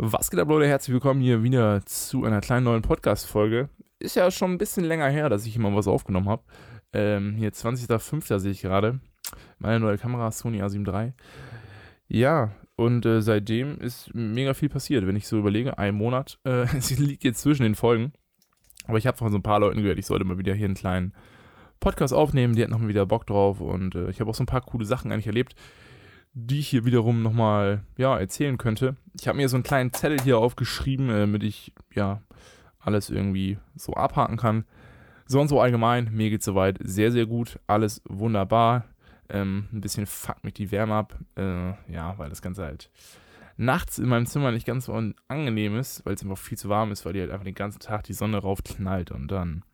[0.00, 0.68] Was geht ab, Leute?
[0.68, 3.68] Herzlich willkommen hier wieder zu einer kleinen neuen Podcast-Folge.
[3.98, 6.44] Ist ja schon ein bisschen länger her, dass ich immer was aufgenommen habe.
[6.92, 8.38] Ähm, hier 20.05.
[8.38, 9.00] sehe ich gerade.
[9.58, 11.14] Meine neue Kamera, Sony A7 III.
[12.06, 15.04] Ja, und äh, seitdem ist mega viel passiert.
[15.04, 18.12] Wenn ich so überlege, ein Monat, äh, sie liegt jetzt zwischen den Folgen.
[18.86, 20.74] Aber ich habe von so ein paar Leuten gehört, ich sollte mal wieder hier einen
[20.74, 21.12] kleinen
[21.80, 22.54] Podcast aufnehmen.
[22.54, 23.60] Die hatten noch mal wieder Bock drauf.
[23.60, 25.56] Und äh, ich habe auch so ein paar coole Sachen eigentlich erlebt
[26.46, 28.96] die ich hier wiederum nochmal ja, erzählen könnte.
[29.18, 32.22] Ich habe mir so einen kleinen Zettel hier aufgeschrieben, äh, damit ich ja
[32.78, 34.64] alles irgendwie so abhaken kann.
[35.26, 37.58] So und so allgemein, mir geht soweit sehr, sehr gut.
[37.66, 38.84] Alles wunderbar.
[39.28, 41.18] Ähm, ein bisschen fuck mich die Wärme ab.
[41.36, 42.90] Äh, ja, weil das Ganze halt
[43.56, 46.92] nachts in meinem Zimmer nicht ganz so angenehm ist, weil es einfach viel zu warm
[46.92, 49.64] ist, weil die halt einfach den ganzen Tag die Sonne raufknallt und dann,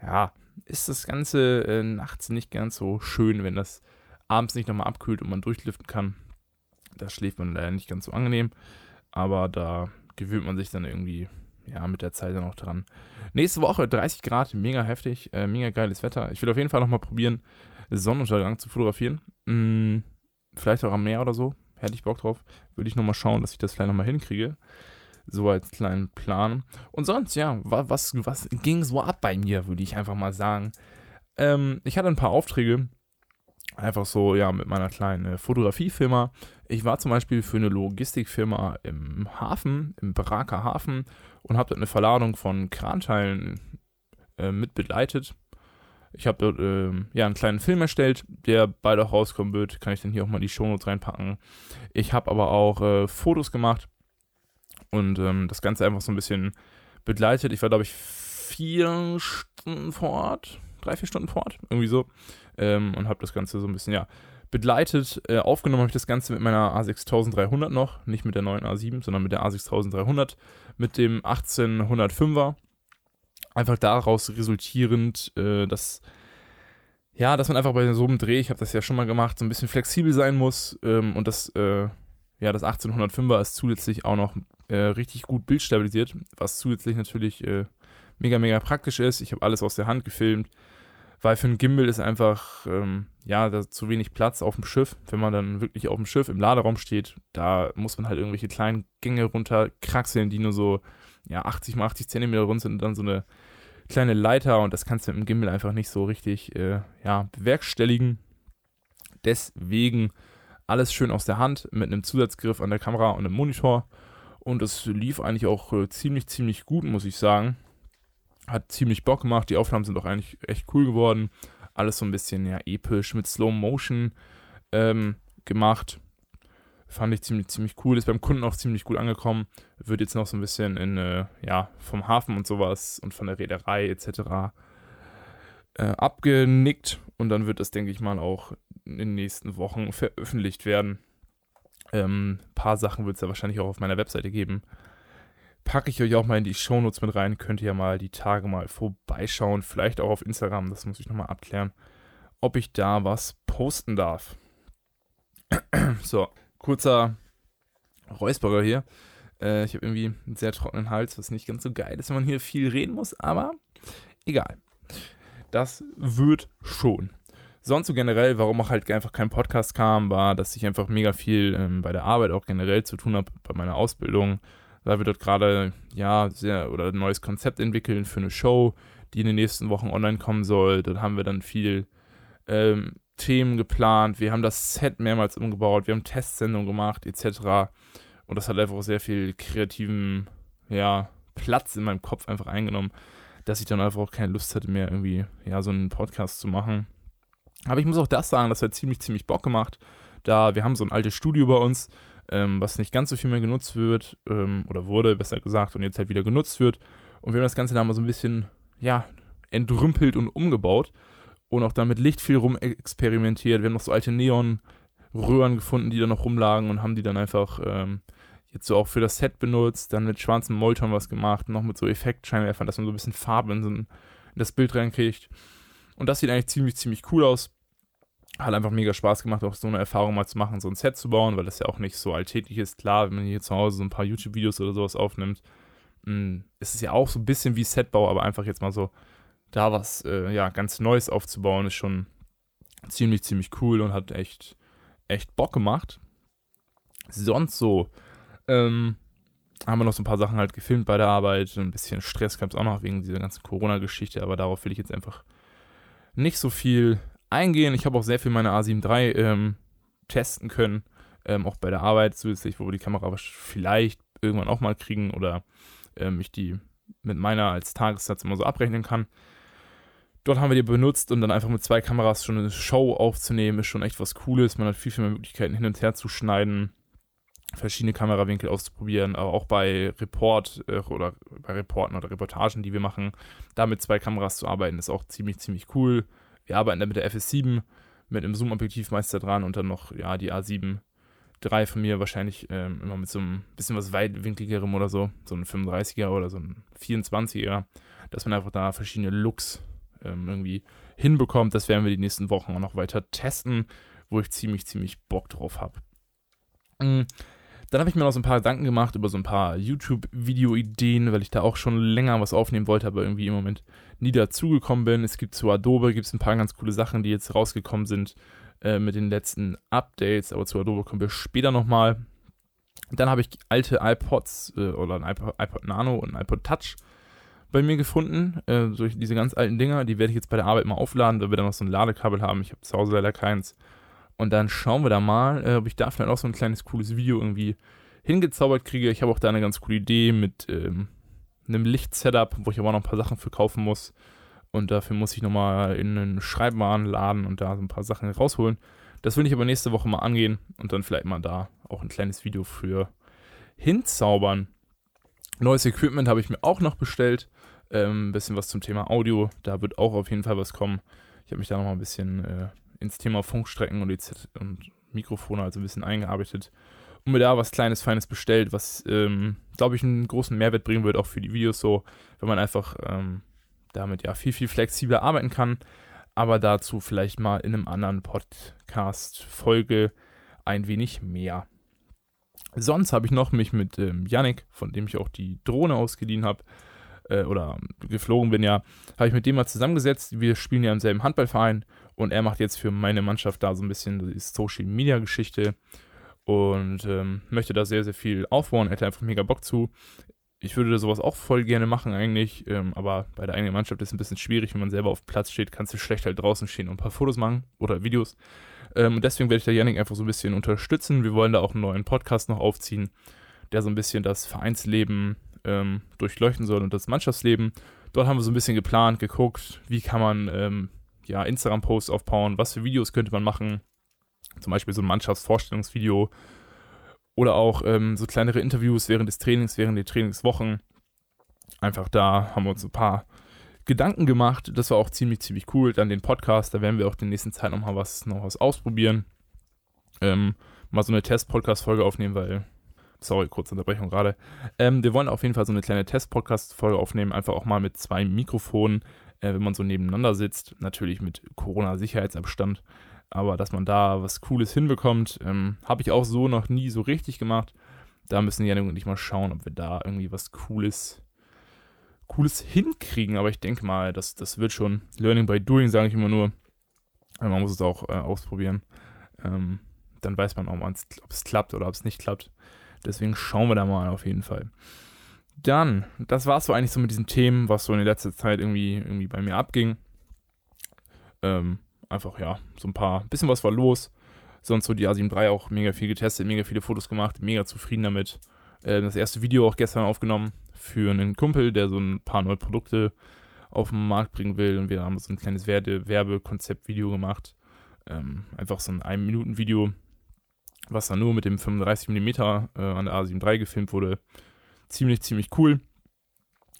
[0.00, 0.32] ja,
[0.66, 3.82] ist das Ganze äh, nachts nicht ganz so schön, wenn das
[4.28, 6.14] abends nicht nochmal abkühlt und man durchlüften kann.
[6.96, 8.50] Da schläft man leider nicht ganz so angenehm,
[9.10, 11.28] aber da gewöhnt man sich dann irgendwie
[11.66, 12.84] ja, mit der Zeit dann auch dran.
[13.32, 16.30] Nächste Woche 30 Grad, mega heftig, äh, mega geiles Wetter.
[16.32, 17.42] Ich will auf jeden Fall nochmal probieren,
[17.90, 19.20] Sonnenuntergang zu fotografieren.
[19.48, 20.04] Hm,
[20.54, 21.54] vielleicht auch am Meer oder so.
[21.76, 22.44] Hätte ich Bock drauf.
[22.76, 24.56] Würde ich nochmal schauen, dass ich das vielleicht nochmal hinkriege.
[25.26, 26.64] So als kleinen Plan.
[26.92, 30.72] Und sonst, ja, was, was ging so ab bei mir, würde ich einfach mal sagen.
[31.36, 32.88] Ähm, ich hatte ein paar Aufträge,
[33.76, 36.32] Einfach so, ja, mit meiner kleinen äh, Fotografiefirma.
[36.68, 41.04] Ich war zum Beispiel für eine Logistikfirma im Hafen, im Baraker Hafen
[41.42, 43.60] und habe dort eine Verladung von Kranteilen
[44.38, 45.34] äh, mit begleitet.
[46.16, 49.80] Ich habe dort äh, ja einen kleinen Film erstellt, der bald auch rauskommen wird.
[49.80, 51.38] Kann ich dann hier auch mal die Shownotes reinpacken.
[51.92, 53.88] Ich habe aber auch äh, Fotos gemacht
[54.90, 56.52] und ähm, das Ganze einfach so ein bisschen
[57.04, 57.52] begleitet.
[57.52, 62.06] Ich war, glaube ich, vier Stunden vor Ort, drei, vier Stunden vor irgendwie so
[62.58, 64.06] ähm, und habe das Ganze so ein bisschen, ja,
[64.50, 65.20] begleitet.
[65.28, 69.02] Äh, aufgenommen habe ich das Ganze mit meiner A6300 noch, nicht mit der neuen A7,
[69.02, 70.36] sondern mit der A6300,
[70.76, 72.54] mit dem 1805er.
[73.54, 76.00] Einfach daraus resultierend, äh, dass
[77.16, 79.38] ja, dass man einfach bei so einem Dreh, ich habe das ja schon mal gemacht,
[79.38, 81.88] so ein bisschen flexibel sein muss ähm, und das, äh,
[82.40, 84.34] ja, das 1805er ist zusätzlich auch noch
[84.68, 87.66] äh, richtig gut bildstabilisiert, was zusätzlich natürlich äh,
[88.18, 89.20] mega, mega praktisch ist.
[89.20, 90.48] Ich habe alles aus der Hand gefilmt,
[91.20, 94.96] weil für ein Gimbal ist einfach, ähm, ja, da zu wenig Platz auf dem Schiff.
[95.08, 98.48] Wenn man dann wirklich auf dem Schiff im Laderaum steht, da muss man halt irgendwelche
[98.48, 100.80] kleinen Gänge runterkraxeln, die nur so,
[101.28, 103.24] ja, 80 mal 80 Zentimeter rund sind und dann so eine
[103.88, 107.28] kleine Leiter und das kannst du mit dem Gimbal einfach nicht so richtig, äh, ja,
[107.32, 108.18] bewerkstelligen.
[109.24, 110.10] Deswegen
[110.66, 113.88] alles schön aus der Hand mit einem Zusatzgriff an der Kamera und einem Monitor.
[114.40, 117.56] Und es lief eigentlich auch äh, ziemlich, ziemlich gut, muss ich sagen
[118.46, 119.50] hat ziemlich Bock gemacht.
[119.50, 121.30] Die Aufnahmen sind auch eigentlich echt cool geworden.
[121.74, 124.12] Alles so ein bisschen ja, episch mit Slow Motion
[124.72, 126.00] ähm, gemacht.
[126.86, 127.98] Fand ich ziemlich, ziemlich cool.
[127.98, 129.46] Ist beim Kunden auch ziemlich gut angekommen.
[129.78, 133.26] Wird jetzt noch so ein bisschen in, äh, ja, vom Hafen und sowas und von
[133.26, 134.52] der Reederei etc.
[135.74, 137.00] Äh, abgenickt.
[137.16, 138.52] Und dann wird das, denke ich mal, auch
[138.84, 140.98] in den nächsten Wochen veröffentlicht werden.
[141.92, 144.62] Ein ähm, paar Sachen wird es ja wahrscheinlich auch auf meiner Webseite geben
[145.64, 147.38] packe ich euch auch mal in die Shownotes mit rein.
[147.38, 149.62] Könnt ihr ja mal die Tage mal vorbeischauen.
[149.62, 151.72] Vielleicht auch auf Instagram, das muss ich nochmal abklären,
[152.40, 154.36] ob ich da was posten darf.
[156.02, 157.16] so, kurzer
[158.20, 158.84] Räusperer hier.
[159.40, 162.16] Äh, ich habe irgendwie einen sehr trockenen Hals, was nicht ganz so geil ist, wenn
[162.16, 163.52] man hier viel reden muss, aber
[164.26, 164.58] egal.
[165.50, 167.10] Das wird schon.
[167.62, 171.14] Sonst so generell, warum auch halt einfach kein Podcast kam, war, dass ich einfach mega
[171.14, 174.40] viel ähm, bei der Arbeit auch generell zu tun habe, bei meiner Ausbildung
[174.84, 178.74] weil wir dort gerade ja sehr oder ein neues Konzept entwickeln für eine Show,
[179.12, 180.82] die in den nächsten Wochen online kommen soll.
[180.82, 181.86] Dort haben wir dann viel
[182.46, 184.20] ähm, Themen geplant.
[184.20, 187.70] Wir haben das Set mehrmals umgebaut, wir haben Testsendungen gemacht etc.
[188.26, 190.28] Und das hat einfach sehr viel kreativen
[190.68, 192.90] ja, Platz in meinem Kopf einfach eingenommen,
[193.44, 196.48] dass ich dann einfach auch keine Lust hatte mehr irgendwie ja so einen Podcast zu
[196.48, 196.86] machen.
[197.66, 199.78] Aber ich muss auch das sagen, das hat ziemlich ziemlich Bock gemacht.
[200.22, 201.88] Da wir haben so ein altes Studio bei uns
[202.30, 205.82] ähm, was nicht ganz so viel mehr genutzt wird, ähm, oder wurde, besser gesagt, und
[205.82, 206.78] jetzt halt wieder genutzt wird.
[207.20, 208.46] Und wir haben das Ganze da mal so ein bisschen,
[208.80, 209.06] ja,
[209.50, 210.92] entrümpelt und umgebaut
[211.48, 213.62] und auch da mit Licht viel rum experimentiert.
[213.62, 217.16] Wir haben noch so alte Neonröhren gefunden, die da noch rumlagen und haben die dann
[217.16, 218.00] einfach ähm,
[218.50, 221.78] jetzt so auch für das Set benutzt, dann mit schwarzem Molton was gemacht, noch mit
[221.78, 225.28] so Effektscheinwerfern, dass man so ein bisschen Farbe in, so ein, in das Bild reinkriegt.
[225.96, 227.50] Und das sieht eigentlich ziemlich, ziemlich cool aus
[228.38, 230.96] hat einfach mega Spaß gemacht, auch so eine Erfahrung mal zu machen, so ein Set
[230.96, 232.78] zu bauen, weil das ja auch nicht so alltäglich ist.
[232.78, 235.42] Klar, wenn man hier zu Hause so ein paar YouTube-Videos oder sowas aufnimmt,
[236.02, 238.72] mh, hm, ist es ja auch so ein bisschen wie Setbau, aber einfach jetzt mal
[238.72, 238.90] so
[239.50, 242.06] da was äh, ja, ganz Neues aufzubauen, ist schon
[242.88, 244.56] ziemlich, ziemlich cool und hat echt,
[245.06, 246.00] echt Bock gemacht.
[247.08, 247.90] Sonst so,
[248.48, 248.96] ähm,
[249.66, 251.56] haben wir noch so ein paar Sachen halt gefilmt bei der Arbeit.
[251.56, 254.78] Ein bisschen Stress gab es auch noch wegen dieser ganzen Corona-Geschichte, aber darauf will ich
[254.78, 255.22] jetzt einfach
[256.14, 256.98] nicht so viel
[257.34, 257.74] eingehen.
[257.74, 259.56] Ich habe auch sehr viel meine A7 III ähm,
[260.08, 260.84] testen können,
[261.24, 265.10] ähm, auch bei der Arbeit zusätzlich, wo wir die Kamera vielleicht irgendwann auch mal kriegen
[265.10, 265.44] oder
[265.96, 266.58] ähm, ich die
[267.02, 269.06] mit meiner als Tagessatz immer so abrechnen kann.
[270.24, 273.58] Dort haben wir die benutzt und dann einfach mit zwei Kameras schon eine Show aufzunehmen,
[273.58, 274.56] ist schon echt was Cooles.
[274.56, 276.72] Man hat viel, viel mehr Möglichkeiten hin und her zu schneiden,
[277.54, 282.80] verschiedene Kamerawinkel auszuprobieren, aber auch bei Report äh, oder bei Reporten oder Reportagen, die wir
[282.80, 283.12] machen,
[283.54, 286.06] da mit zwei Kameras zu arbeiten, ist auch ziemlich, ziemlich cool.
[286.46, 287.62] Wir arbeiten da mit der FS7,
[288.08, 290.78] mit einem Zoom-Objektiv meist dran und dann noch, ja, die A7
[291.40, 295.34] 3 von mir wahrscheinlich ähm, immer mit so einem bisschen was weitwinkligerem oder so, so
[295.34, 297.64] ein 35er oder so ein 24er,
[298.10, 299.62] dass man einfach da verschiedene Looks
[300.02, 300.62] ähm, irgendwie
[300.96, 301.54] hinbekommt.
[301.54, 303.66] Das werden wir die nächsten Wochen auch noch weiter testen,
[304.08, 305.80] wo ich ziemlich, ziemlich Bock drauf habe.
[306.80, 307.06] Mhm.
[307.74, 311.10] Dann habe ich mir noch so ein paar Gedanken gemacht über so ein paar YouTube-Video-Ideen,
[311.10, 313.64] weil ich da auch schon länger was aufnehmen wollte, aber irgendwie im Moment
[313.98, 315.02] nie dazugekommen bin.
[315.02, 318.14] Es gibt zu Adobe gibt ein paar ganz coole Sachen, die jetzt rausgekommen sind
[318.60, 322.06] äh, mit den letzten Updates, aber zu Adobe kommen wir später nochmal.
[322.92, 326.76] Dann habe ich alte iPods äh, oder ein iPod, iPod, Nano und ein iPod Touch
[327.50, 328.40] bei mir gefunden.
[328.46, 331.18] Äh, so diese ganz alten Dinger, die werde ich jetzt bei der Arbeit mal aufladen,
[331.18, 332.40] da wir dann noch so ein Ladekabel haben.
[332.40, 333.56] Ich habe zu Hause leider keins.
[334.16, 336.64] Und dann schauen wir da mal, äh, ob ich da vielleicht auch so ein kleines
[336.64, 337.56] cooles Video irgendwie
[338.02, 338.90] hingezaubert kriege.
[338.90, 340.88] Ich habe auch da eine ganz coole Idee mit ähm,
[341.48, 343.92] einem Licht-Setup, wo ich aber noch ein paar Sachen für kaufen muss.
[344.50, 348.08] Und dafür muss ich nochmal in einen Schreibwaren laden und da so ein paar Sachen
[348.10, 348.58] rausholen.
[349.02, 351.88] Das will ich aber nächste Woche mal angehen und dann vielleicht mal da auch ein
[351.88, 352.88] kleines Video für
[353.56, 354.48] hinzaubern.
[355.40, 357.28] Neues Equipment habe ich mir auch noch bestellt.
[357.70, 359.28] Ein ähm, bisschen was zum Thema Audio.
[359.42, 360.80] Da wird auch auf jeden Fall was kommen.
[361.26, 362.48] Ich habe mich da nochmal ein bisschen äh,
[362.84, 363.90] ins Thema Funkstrecken und,
[364.38, 366.52] und Mikrofone also ein bisschen eingearbeitet
[367.04, 370.84] und mir da was Kleines, Feines bestellt, was, ähm, glaube ich, einen großen Mehrwert bringen
[370.84, 371.84] wird, auch für die Videos so,
[372.20, 373.22] wenn man einfach ähm,
[373.72, 375.58] damit ja viel, viel flexibler arbeiten kann.
[376.14, 379.92] Aber dazu vielleicht mal in einem anderen Podcast-Folge
[380.44, 381.46] ein wenig mehr.
[382.54, 386.24] Sonst habe ich noch mich mit ähm, Yannick, von dem ich auch die Drohne ausgeliehen
[386.24, 386.44] habe,
[387.08, 387.58] äh, oder
[387.88, 388.62] geflogen bin ja,
[388.98, 390.20] habe ich mit dem mal zusammengesetzt.
[390.20, 391.64] Wir spielen ja im selben Handballverein
[391.94, 395.54] und er macht jetzt für meine Mannschaft da so ein bisschen die Social Media Geschichte
[396.24, 398.68] und ähm, möchte da sehr, sehr viel aufbauen.
[398.68, 399.70] Er hätte einfach mega Bock zu.
[400.40, 403.88] Ich würde sowas auch voll gerne machen eigentlich, ähm, aber bei der eigenen Mannschaft ist
[403.88, 406.48] es ein bisschen schwierig, wenn man selber auf Platz steht, kannst du schlecht halt draußen
[406.48, 408.16] stehen und ein paar Fotos machen oder Videos.
[408.76, 411.02] Ähm, und deswegen werde ich da Yannick einfach so ein bisschen unterstützen.
[411.02, 412.90] Wir wollen da auch einen neuen Podcast noch aufziehen,
[413.52, 417.52] der so ein bisschen das Vereinsleben ähm, durchleuchten soll und das Mannschaftsleben.
[417.92, 420.68] Dort haben wir so ein bisschen geplant, geguckt, wie kann man ähm,
[421.06, 423.60] ja, Instagram-Posts aufbauen, was für Videos könnte man machen.
[424.40, 426.10] Zum Beispiel so ein Mannschaftsvorstellungsvideo
[427.14, 430.60] oder auch ähm, so kleinere Interviews während des Trainings, während der Trainingswochen.
[431.60, 433.06] Einfach da haben wir uns ein paar
[433.64, 434.50] Gedanken gemacht.
[434.54, 435.72] Das war auch ziemlich, ziemlich cool.
[435.72, 438.36] Dann den Podcast, da werden wir auch in der nächsten Zeit nochmal was, noch was
[438.36, 439.04] ausprobieren.
[440.00, 440.34] Ähm,
[440.70, 442.44] mal so eine Test-Podcast-Folge aufnehmen, weil
[443.04, 444.16] sorry, kurze Unterbrechung gerade.
[444.58, 447.76] Ähm, wir wollen auf jeden Fall so eine kleine Test-Podcast-Folge aufnehmen, einfach auch mal mit
[447.76, 448.82] zwei Mikrofonen,
[449.20, 450.56] äh, wenn man so nebeneinander sitzt.
[450.60, 452.62] Natürlich mit Corona-Sicherheitsabstand,
[453.10, 456.80] aber dass man da was Cooles hinbekommt, ähm, habe ich auch so noch nie so
[456.80, 457.54] richtig gemacht.
[458.08, 461.02] Da müssen Janik und ich mal schauen, ob wir da irgendwie was Cooles,
[462.06, 463.16] Cooles hinkriegen.
[463.16, 464.82] Aber ich denke mal, das, das wird schon.
[464.98, 466.32] Learning by Doing, sage ich immer nur.
[467.20, 468.62] Man muss es auch äh, ausprobieren.
[469.24, 469.60] Ähm,
[470.02, 472.30] dann weiß man auch, ob es klappt oder ob es nicht klappt.
[472.84, 474.50] Deswegen schauen wir da mal auf jeden Fall.
[475.36, 478.12] Dann, das war es so eigentlich so mit diesen Themen, was so in der letzten
[478.12, 479.76] Zeit irgendwie, irgendwie bei mir abging.
[481.22, 483.90] Ähm, einfach, ja, so ein paar, bisschen was war los.
[484.42, 487.82] Sonst so die A7 III auch mega viel getestet, mega viele Fotos gemacht, mega zufrieden
[487.82, 488.20] damit.
[488.62, 492.36] Äh, das erste Video auch gestern aufgenommen für einen Kumpel, der so ein paar neue
[492.36, 492.92] Produkte
[493.50, 494.58] auf den Markt bringen will.
[494.58, 497.34] Und wir haben so ein kleines Werbe Werbekonzept-Video gemacht.
[497.86, 499.72] Ähm, einfach so ein 1-Minuten-Video
[500.68, 503.98] was dann nur mit dem 35mm äh, an der A7 III gefilmt wurde.
[504.68, 505.60] Ziemlich, ziemlich cool.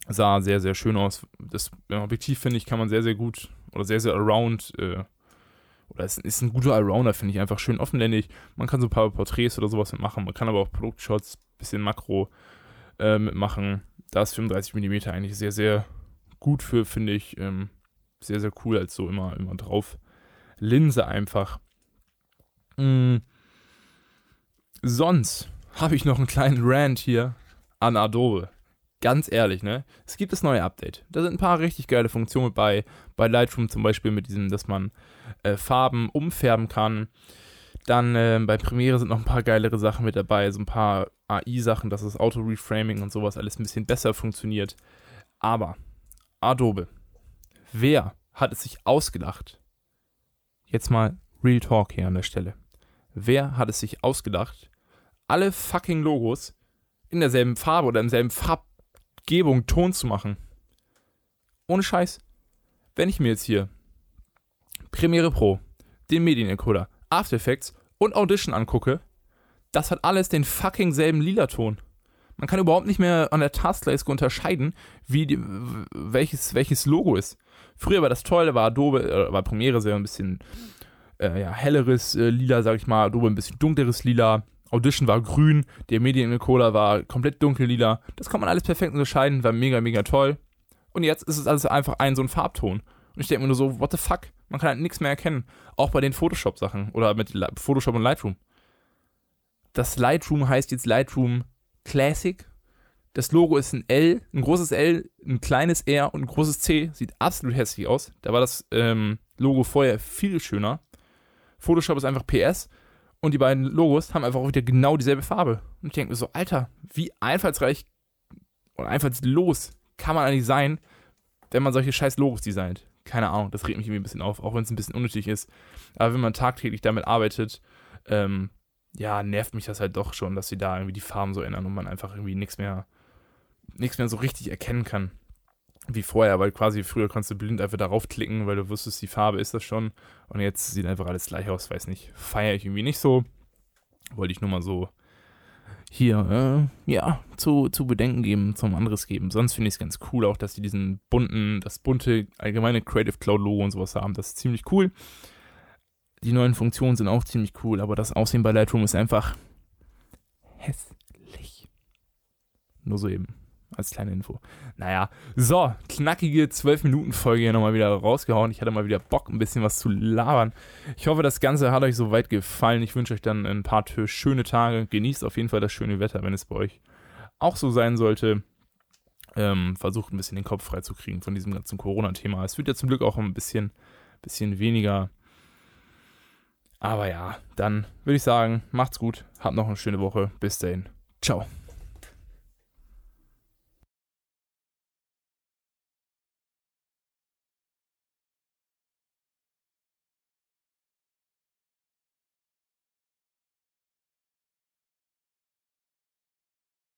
[0.09, 1.27] Sah sehr, sehr schön aus.
[1.39, 5.05] Das Objektiv, finde ich, kann man sehr, sehr gut oder sehr, sehr around äh,
[5.89, 8.29] oder es ist ein guter Allrounder, finde ich, einfach schön offenländig.
[8.57, 10.25] Man kann so ein paar Porträts oder sowas mitmachen.
[10.25, 12.31] Man kann aber auch Produktshots, bisschen Makro
[12.99, 13.83] äh, mitmachen.
[14.11, 15.85] Da ist 35mm eigentlich sehr, sehr
[16.41, 17.39] gut für, finde ich.
[17.39, 17.71] Ähm,
[18.21, 19.99] sehr, sehr cool als so immer, immer drauf.
[20.59, 21.61] Linse einfach.
[22.77, 23.19] Mm.
[24.87, 27.35] Sonst habe ich noch einen kleinen Rant hier
[27.81, 28.51] an Adobe.
[29.01, 29.83] Ganz ehrlich, ne?
[30.07, 31.07] Es gibt das neue Update.
[31.09, 32.85] Da sind ein paar richtig geile Funktionen bei.
[33.17, 34.93] Bei Lightroom zum Beispiel mit diesem, dass man
[35.43, 37.09] äh, Farben umfärben kann.
[37.87, 40.51] Dann äh, bei Premiere sind noch ein paar geilere Sachen mit dabei.
[40.51, 44.77] So ein paar AI-Sachen, dass das Auto-Reframing und sowas alles ein bisschen besser funktioniert.
[45.39, 45.79] Aber
[46.41, 46.89] Adobe,
[47.73, 49.59] wer hat es sich ausgedacht?
[50.67, 52.53] Jetzt mal Real Talk hier an der Stelle.
[53.15, 54.69] Wer hat es sich ausgedacht,
[55.29, 56.55] alle fucking Logos
[57.09, 60.37] in derselben Farbe oder im selben Farbgebung, Ton zu machen?
[61.67, 62.19] Ohne Scheiß.
[62.97, 63.69] Wenn ich mir jetzt hier
[64.91, 65.59] Premiere Pro,
[66.11, 69.01] den Medienencoder, After Effects und Audition angucke,
[69.73, 71.79] das hat alles den fucking selben lila Ton.
[72.37, 74.75] Man kann überhaupt nicht mehr an der Taskleiste unterscheiden,
[75.07, 75.39] wie die,
[75.95, 77.37] welches, welches Logo ist.
[77.77, 80.41] Früher war das toll, war Adobe, äh, war Premiere sehr ein bisschen
[81.21, 84.45] äh, ja, helleres äh, Lila, sag ich mal, Adobe ein bisschen dunkleres Lila.
[84.75, 88.01] Audition war grün, der Medienencoder war komplett dunkellila.
[88.17, 90.39] Das kann man alles perfekt unterscheiden, war mega, mega toll.
[90.93, 92.83] Und jetzt ist es alles einfach ein so ein Farbton.
[93.15, 94.21] Und ich denke mir nur so, what the fuck?
[94.49, 95.45] Man kann halt nichts mehr erkennen.
[95.77, 98.37] Auch bei den Photoshop-Sachen oder mit Photoshop und Lightroom.
[99.73, 101.45] Das Lightroom heißt jetzt Lightroom
[101.85, 102.45] Classic.
[103.13, 106.91] Das Logo ist ein L, ein großes L, ein kleines R und ein großes C.
[106.93, 108.13] Sieht absolut hässlich aus.
[108.23, 110.81] Da war das ähm, Logo vorher viel schöner.
[111.59, 112.69] Photoshop ist einfach PS.
[113.25, 115.63] Und die beiden Logos haben einfach auch wieder genau dieselbe Farbe.
[115.81, 117.87] Und ich denke mir so, Alter, wie einfallsreich
[118.77, 120.79] oder einfallslos kann man eigentlich sein,
[121.51, 122.87] wenn man solche scheiß Logos designt?
[123.07, 125.27] Keine Ahnung, das regt mich irgendwie ein bisschen auf, auch wenn es ein bisschen unnötig
[125.27, 125.49] ist.
[125.97, 127.63] Aber wenn man tagtäglich damit arbeitet,
[128.09, 128.51] ähm,
[128.95, 131.65] ja, nervt mich das halt doch schon, dass sie da irgendwie die Farben so ändern
[131.65, 132.87] und man einfach irgendwie nichts mehr,
[133.73, 135.13] nichts mehr so richtig erkennen kann.
[135.87, 139.07] Wie vorher, weil quasi früher konntest du blind einfach darauf klicken, weil du wusstest, die
[139.07, 139.93] Farbe ist das schon.
[140.29, 142.11] Und jetzt sieht einfach alles gleich aus, weiß nicht.
[142.15, 143.25] Feiere ich irgendwie nicht so.
[144.15, 144.89] Wollte ich nur mal so
[145.91, 149.31] hier, äh, ja, zu, zu bedenken geben, zum anderes geben.
[149.31, 153.19] Sonst finde ich es ganz cool auch, dass sie diesen bunten, das bunte allgemeine Creative
[153.19, 154.13] Cloud Logo und sowas haben.
[154.15, 154.91] Das ist ziemlich cool.
[156.25, 159.37] Die neuen Funktionen sind auch ziemlich cool, aber das Aussehen bei Lightroom ist einfach
[160.57, 161.69] hässlich.
[162.83, 163.44] Nur so eben.
[163.77, 164.41] Als kleine Info.
[164.77, 168.51] Naja, so, knackige 12-Minuten-Folge hier nochmal wieder rausgehauen.
[168.51, 170.53] Ich hatte mal wieder Bock, ein bisschen was zu labern.
[170.97, 172.83] Ich hoffe, das Ganze hat euch soweit gefallen.
[172.83, 174.87] Ich wünsche euch dann ein paar schöne Tage.
[174.87, 176.81] Genießt auf jeden Fall das schöne Wetter, wenn es bei euch
[177.39, 178.43] auch so sein sollte.
[179.37, 182.45] Ähm, versucht ein bisschen den Kopf frei zu kriegen von diesem ganzen Corona-Thema.
[182.45, 183.73] Es wird ja zum Glück auch ein bisschen,
[184.23, 185.11] bisschen weniger
[186.85, 190.31] aber ja, dann würde ich sagen, macht's gut, habt noch eine schöne Woche.
[190.39, 190.87] Bis dahin.
[191.23, 191.47] Ciao.